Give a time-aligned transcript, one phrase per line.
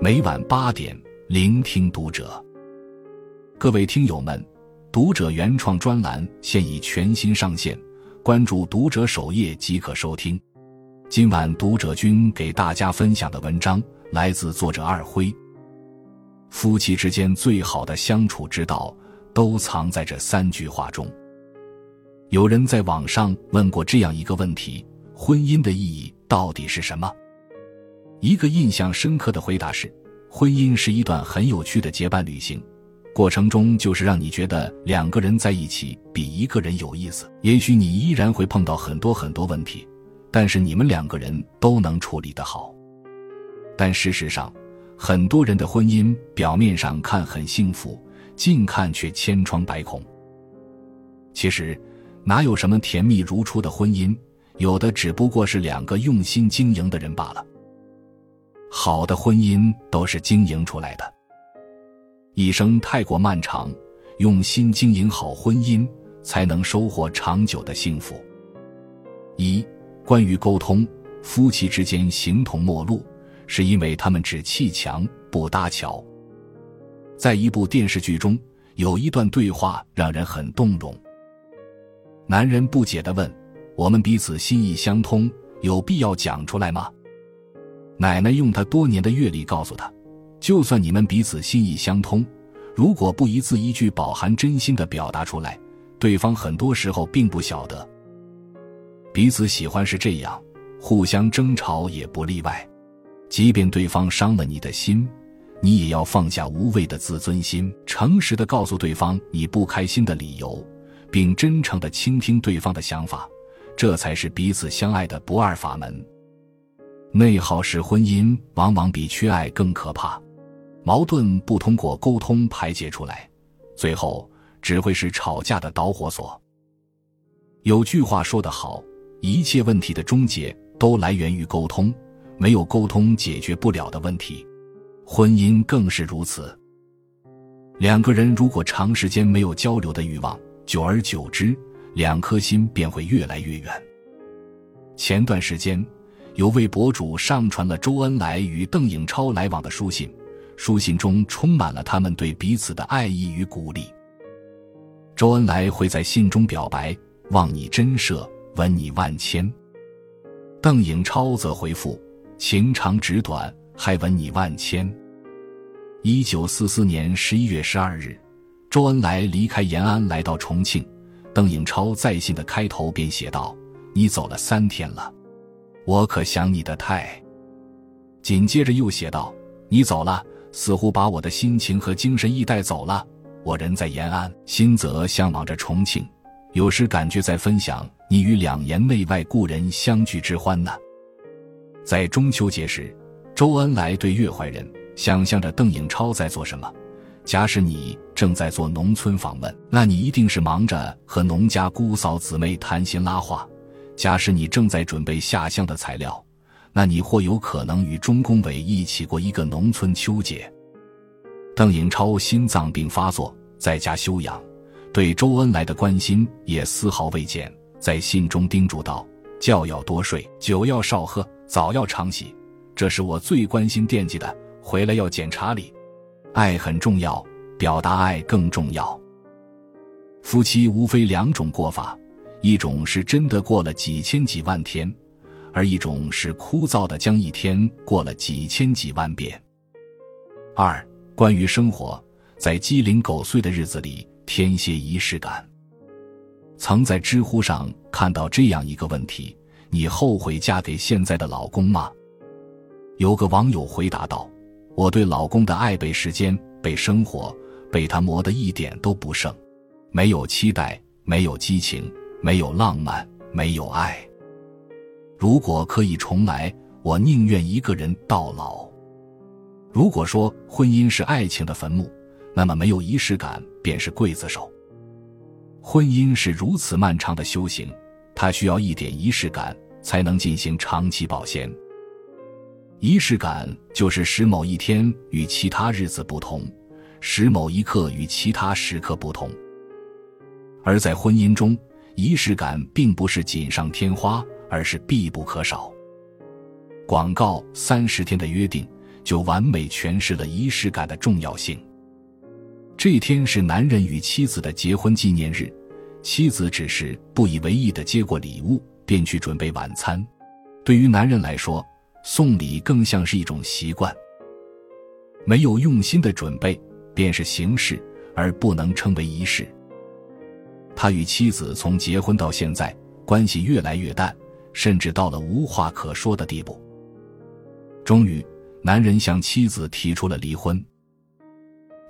[0.00, 0.94] 每晚八点，
[1.28, 2.44] 聆听读者。
[3.56, 4.44] 各位听友们，
[4.92, 7.78] 读者原创专栏现已全新上线，
[8.22, 10.38] 关注读者首页即可收听。
[11.08, 13.82] 今晚读者君给大家分享的文章
[14.12, 15.34] 来自作者二辉。
[16.50, 18.94] 夫妻之间最好的相处之道，
[19.32, 21.10] 都藏在这三句话中。
[22.28, 24.84] 有人在网上问过这样一个问题：
[25.16, 27.10] 婚姻的意义到底是什么？
[28.20, 29.92] 一个印象深刻的回答是：
[30.28, 32.60] 婚姻是一段很有趣的结伴旅行，
[33.14, 37.30] 过程中就是让你觉得两个人在一起比一个人有意思。
[37.42, 39.86] 也许你依然会碰到很多很多问题。
[40.32, 42.74] 但是你们两个人都能处理得好，
[43.78, 44.52] 但事实上，
[44.98, 48.04] 很多人的婚姻表面上看很幸福，
[48.34, 50.02] 近看却千疮百孔。
[51.32, 51.80] 其实，
[52.24, 54.12] 哪有什么甜蜜如初的婚姻？
[54.58, 57.44] 有的只不过是两个用心经营的人罢了。
[58.70, 61.14] 好的婚姻都是经营出来的。
[62.34, 63.72] 一生太过漫长，
[64.18, 65.88] 用心经营好婚姻，
[66.22, 68.14] 才能收获长久的幸福。
[69.36, 69.64] 一。
[70.06, 70.86] 关于沟通，
[71.22, 73.02] 夫妻之间形同陌路，
[73.46, 76.04] 是因为他们只砌墙不搭桥。
[77.16, 78.38] 在一部电视剧中，
[78.74, 80.94] 有一段对话让人很动容。
[82.26, 83.34] 男人不解地问
[83.76, 85.30] ：“我们彼此心意相通，
[85.62, 86.90] 有必要讲出来吗？”
[87.96, 89.92] 奶奶用她多年的阅历告诉他
[90.40, 92.24] ：“就算你们彼此心意相通，
[92.74, 95.58] 如果不一字一句饱含真心的表达出来，
[95.98, 97.88] 对方很多时候并不晓得。”
[99.14, 100.42] 彼此喜欢是这样，
[100.80, 102.68] 互相争吵也不例外。
[103.30, 105.08] 即便对方伤了你的心，
[105.60, 110.64] 你也要放下无谓的自尊心，诚实的告诉对方你不开心的理由，
[111.12, 113.28] 并真诚的倾听对方的想法，
[113.76, 116.04] 这才是彼此相爱的不二法门。
[117.12, 120.20] 内耗式婚姻往往比缺爱更可怕，
[120.82, 123.28] 矛盾不通过沟通排解出来，
[123.76, 124.28] 最后
[124.60, 126.40] 只会是吵架的导火索。
[127.62, 128.82] 有句话说得好。
[129.20, 131.94] 一切问题的终结都来源于沟通，
[132.36, 134.46] 没有沟通解决不了的问题，
[135.06, 136.54] 婚姻更是如此。
[137.78, 141.56] 两个人如果长时间没有交流的欲望，久而久之，
[141.94, 143.72] 两颗心便会越来越远。
[144.96, 145.84] 前段时间，
[146.34, 150.12] 有位博主上传了周恩来与邓颖超来往的书信，
[150.56, 153.86] 书信中充满了他们对彼此的爱意与鼓励。
[155.16, 156.96] 周恩来会在信中表白
[157.30, 159.52] ：“望你真摄。”吻你万千，
[160.62, 162.00] 邓颖超则回复
[162.38, 164.88] ：“情长纸短，还吻你万千。”
[166.04, 168.16] 一九四四年十一月十二日，
[168.70, 170.86] 周恩来离开延安来到重庆，
[171.34, 173.56] 邓颖超在信的开头便写道
[173.92, 175.12] ：“你走了三天了，
[175.84, 177.20] 我可想你的太。”
[178.22, 179.34] 紧接着又写道
[179.68, 183.04] ：“你走了，似乎把我的心情和精神亦带走了。
[183.42, 186.06] 我人在延安，心则向往着重庆。”
[186.54, 190.70] 有时感觉在分享你与两言内外故人相聚之欢呢。
[191.84, 192.96] 在中秋节时，
[193.34, 194.64] 周恩来对岳怀仁
[194.94, 196.72] 想象着邓颖超在做什么。
[197.24, 203.48] 假使你正在做农村访问，那你一定是忙着和农家姑嫂姊妹谈心拉话；
[203.96, 206.24] 假使你正在准备下乡的材料，
[206.72, 210.50] 那你或有可能与钟公伟一起过一个农村秋节。
[211.56, 214.40] 邓颖超心脏病发作，在家休养。
[214.92, 219.04] 对周恩来的关心也丝毫未减，在信中叮嘱道
[219.40, 222.32] ：“觉要多睡，酒要少喝，澡要常洗，
[222.76, 224.36] 这是我最关心惦记的。
[224.62, 225.74] 回来要检查理，
[226.32, 227.24] 爱很重要，
[227.64, 229.00] 表达爱更重要。
[230.22, 231.98] 夫妻无非两种过法，
[232.42, 234.94] 一种是真的过了几千几万天，
[235.50, 239.42] 而一种是枯燥的将一天过了几千几万遍。
[240.54, 242.04] 二，关于生活，
[242.36, 245.42] 在鸡零狗碎的日子里。”添些仪式感。
[246.58, 249.34] 曾在知乎上看到这样一个问题：
[249.70, 251.90] 你后悔嫁给现在的老公吗？
[252.98, 254.28] 有个网友回答道
[254.76, 257.34] ：“我对老公的爱被时间、被生活、
[257.74, 259.34] 被他磨得一点都不剩，
[259.90, 261.92] 没有期待，没有激情，
[262.22, 263.98] 没有浪漫，没有爱。
[265.18, 266.54] 如果可以重来，
[266.84, 268.68] 我宁愿一个人到老。
[269.72, 271.90] 如果说婚姻是爱情的坟墓。”
[272.36, 274.50] 那么没有仪式感便是刽子手。
[275.60, 277.68] 婚姻是如此漫长的修行，
[278.14, 281.48] 它需要一点仪式感才能进行长期保鲜。
[282.80, 286.42] 仪式感就是使某一天与其他日子不同，
[287.06, 289.30] 使某一刻与其他时刻不同。
[290.64, 291.54] 而在婚姻中，
[291.96, 295.70] 仪式感并不是锦上添花，而是必不可少。
[296.88, 298.66] 广告三十天的约定
[299.04, 301.62] 就完美诠释了仪式感的重要性。
[302.74, 305.52] 这天是男人与妻子的结婚纪念日，
[306.00, 310.02] 妻子只是不以为意的接过礼物，便去准备晚餐。
[310.64, 311.62] 对于男人来说，
[312.02, 313.94] 送礼更像是一种习惯。
[315.26, 316.58] 没有用心的准备，
[316.94, 317.82] 便是形式，
[318.14, 319.46] 而不能称为仪式。
[320.76, 322.74] 他与妻子从结婚到现在，
[323.04, 324.14] 关系越来越淡，
[324.52, 326.60] 甚至到了无话可说的地步。
[327.84, 328.24] 终于，
[328.62, 330.64] 男人向妻子提出了离婚。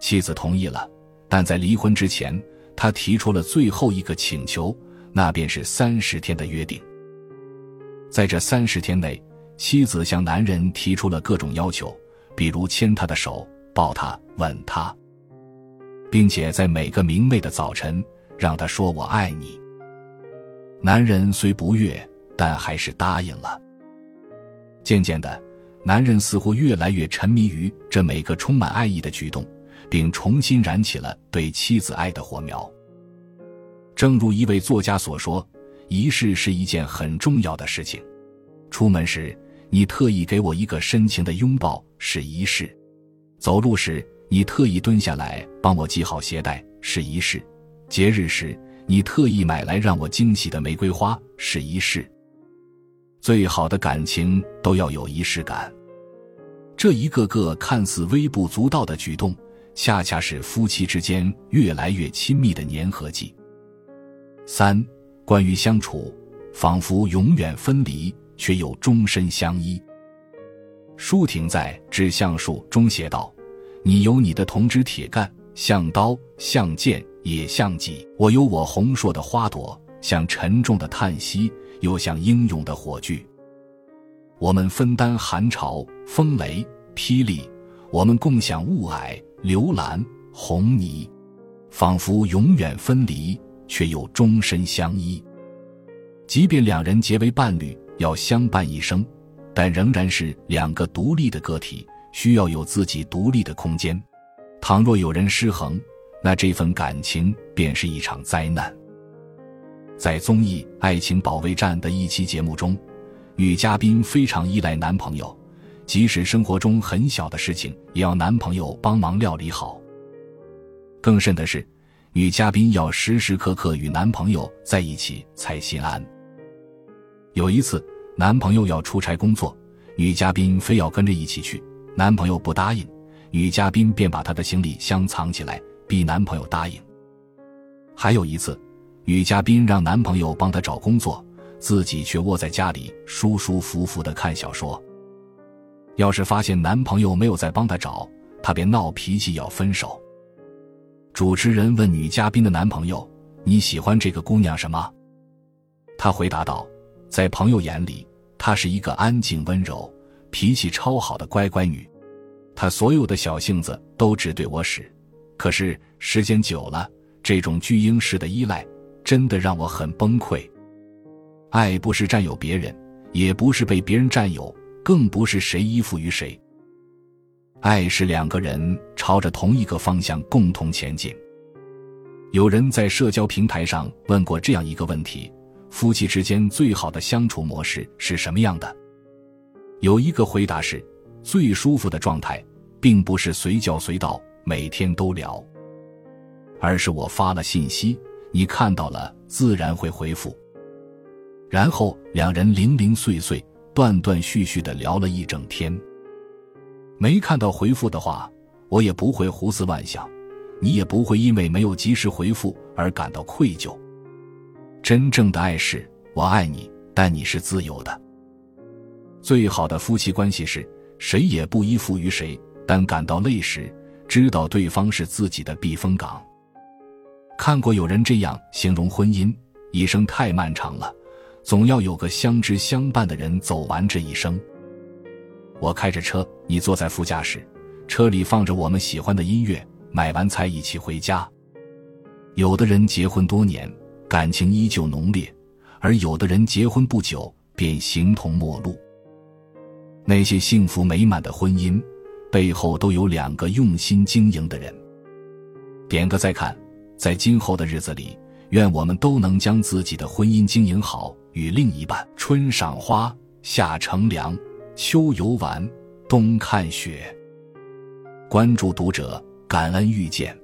[0.00, 0.88] 妻子同意了，
[1.28, 2.42] 但在离婚之前，
[2.76, 4.76] 他提出了最后一个请求，
[5.12, 6.82] 那便是三十天的约定。
[8.10, 9.22] 在这三十天内，
[9.56, 11.96] 妻子向男人提出了各种要求，
[12.36, 14.94] 比如牵他的手、抱他、吻他，
[16.10, 18.02] 并且在每个明媚的早晨。
[18.36, 19.60] 让他说“我爱你”。
[20.82, 21.96] 男人虽不悦，
[22.36, 23.60] 但还是答应了。
[24.82, 25.40] 渐渐的，
[25.84, 29.46] 男人似乎越来越沉迷于这每个充满爱意的举动，
[29.88, 32.68] 并重新燃起了对妻子爱的火苗。
[33.94, 35.46] 正如一位作家所说
[35.86, 38.02] ：“仪式是一件很重要的事情。
[38.68, 39.38] 出门时，
[39.70, 42.66] 你特意给我一个深情的拥抱，是仪式；
[43.44, 47.42] 走路时，你特意蹲下来帮我系好鞋带，是仪式。”
[47.90, 52.10] 节日时，你特意买来让我惊喜的玫瑰花，是仪式。
[53.20, 55.70] 最好的感情都要有仪式感。
[56.74, 59.36] 这一个个看似微不足道的举动，
[59.74, 63.34] 恰恰是夫妻之间越来越亲密的粘合剂。
[64.46, 64.82] 三，
[65.26, 66.10] 关于相处，
[66.54, 69.78] 仿佛永远分离，却又终身相依。
[70.96, 73.33] 舒婷在《致橡树》中写道
[73.84, 81.50] ：“你有你的铜枝铁干，像刀，像剑。”也像戟，我有我红硕的花朵，像沉重的叹息，
[81.80, 83.24] 又像英勇的火炬。
[84.38, 86.62] 我们分担寒潮、风雷、
[86.94, 87.48] 霹雳，
[87.90, 90.04] 我们共享雾霭、流岚、
[90.34, 91.08] 红霓，
[91.70, 95.24] 仿佛永远分离，却又终身相依。
[96.26, 99.02] 即便两人结为伴侣，要相伴一生，
[99.54, 104.00] 但仍然是两个独立的个体，需要有自己独立的空间。
[104.60, 105.78] 倘若有人失衡，
[106.22, 108.72] 那这份感情便是一场灾难。
[109.98, 112.78] 在综艺《爱情保卫战》的一期节目中，
[113.34, 115.36] 女嘉宾非常依赖男朋友，
[115.86, 119.80] 即使生活中很小的事情也要男朋友帮忙料理好。
[121.02, 121.66] 更甚的是，
[122.12, 126.02] 女嘉宾要时时刻刻与男朋友在一起才心安。
[127.32, 127.84] 有一次，
[128.16, 129.54] 男朋友要出差工作，
[129.96, 131.62] 女嘉宾非要跟着一起去，
[131.96, 132.86] 男朋友不答应，
[133.30, 135.60] 女嘉宾便把他的行李箱藏起来。
[135.86, 136.80] 逼男朋友答应。
[137.94, 138.58] 还有一次，
[139.04, 141.22] 女嘉宾让男朋友帮她找工作，
[141.58, 144.82] 自己却窝在家里舒舒服服的看小说。
[145.96, 148.08] 要是发现男朋友没有在帮她找，
[148.42, 150.00] 她便闹脾气要分手。
[151.12, 153.08] 主持人问女嘉宾的男朋友
[153.44, 154.90] ：“你喜欢这个姑娘什么？”
[155.96, 156.66] 他回答道
[157.08, 158.04] ：“在朋友眼里，
[158.36, 159.92] 她是一个安静温柔、
[160.34, 161.88] 脾气超好的乖乖女，
[162.56, 164.92] 她所有的小性子都只对我使。”
[165.38, 166.90] 可是时间久了，
[167.22, 168.66] 这种巨婴式的依赖
[169.04, 170.44] 真的让我很崩溃。
[171.50, 172.76] 爱不是占有别人，
[173.12, 174.52] 也不是被别人占有，
[174.84, 176.36] 更不是谁依附于谁。
[177.60, 181.14] 爱是两个人朝着同一个方向共同前进。
[182.32, 185.32] 有人在社交平台上问过这样一个问题：
[185.70, 188.76] 夫妻之间最好的相处模式是什么样的？
[189.80, 190.84] 有一个回答是：
[191.22, 192.42] 最舒服的状态，
[192.80, 194.20] 并不是随叫随到。
[194.46, 195.42] 每天都聊，
[196.60, 197.98] 而是我发了信息，
[198.30, 200.36] 你看到了自然会回复。
[201.48, 205.74] 然后两人零零碎碎、断断续续的聊了一整天。
[206.98, 208.30] 没看到回复的话，
[208.68, 210.06] 我也不会胡思乱想，
[210.60, 213.74] 你也不会因为没有及时回复而感到愧疚。
[214.82, 218.03] 真正的爱是我爱你，但你是自由的。
[219.24, 223.74] 最好的夫妻关系是谁也不依附于谁，但感到累时。
[224.06, 226.22] 知道对方是自己的避风港。
[227.38, 229.34] 看过有人这样形容婚姻：
[229.72, 230.94] 一生太漫长了，
[231.42, 234.38] 总要有个相知相伴的人走完这一生。
[235.58, 237.42] 我开着车，你坐在副驾驶，
[237.88, 241.26] 车里放着我们喜欢的音乐，买完菜一起回家。
[242.34, 243.72] 有的人结婚多年，
[244.06, 245.24] 感情依旧浓烈；
[245.80, 248.78] 而有的人结婚不久便形同陌路。
[250.04, 251.82] 那些幸福美满的婚姻。
[252.32, 254.74] 背后都有两个用心经营的人。
[255.88, 256.56] 点个再看，
[256.96, 258.18] 在今后的日子里，
[258.48, 264.36] 愿我们都能将自己的婚姻经营好，与另一半春赏花，夏乘凉，
[264.74, 265.64] 秋游玩，
[266.08, 267.16] 冬看雪。
[268.28, 270.36] 关注读者，感恩遇见。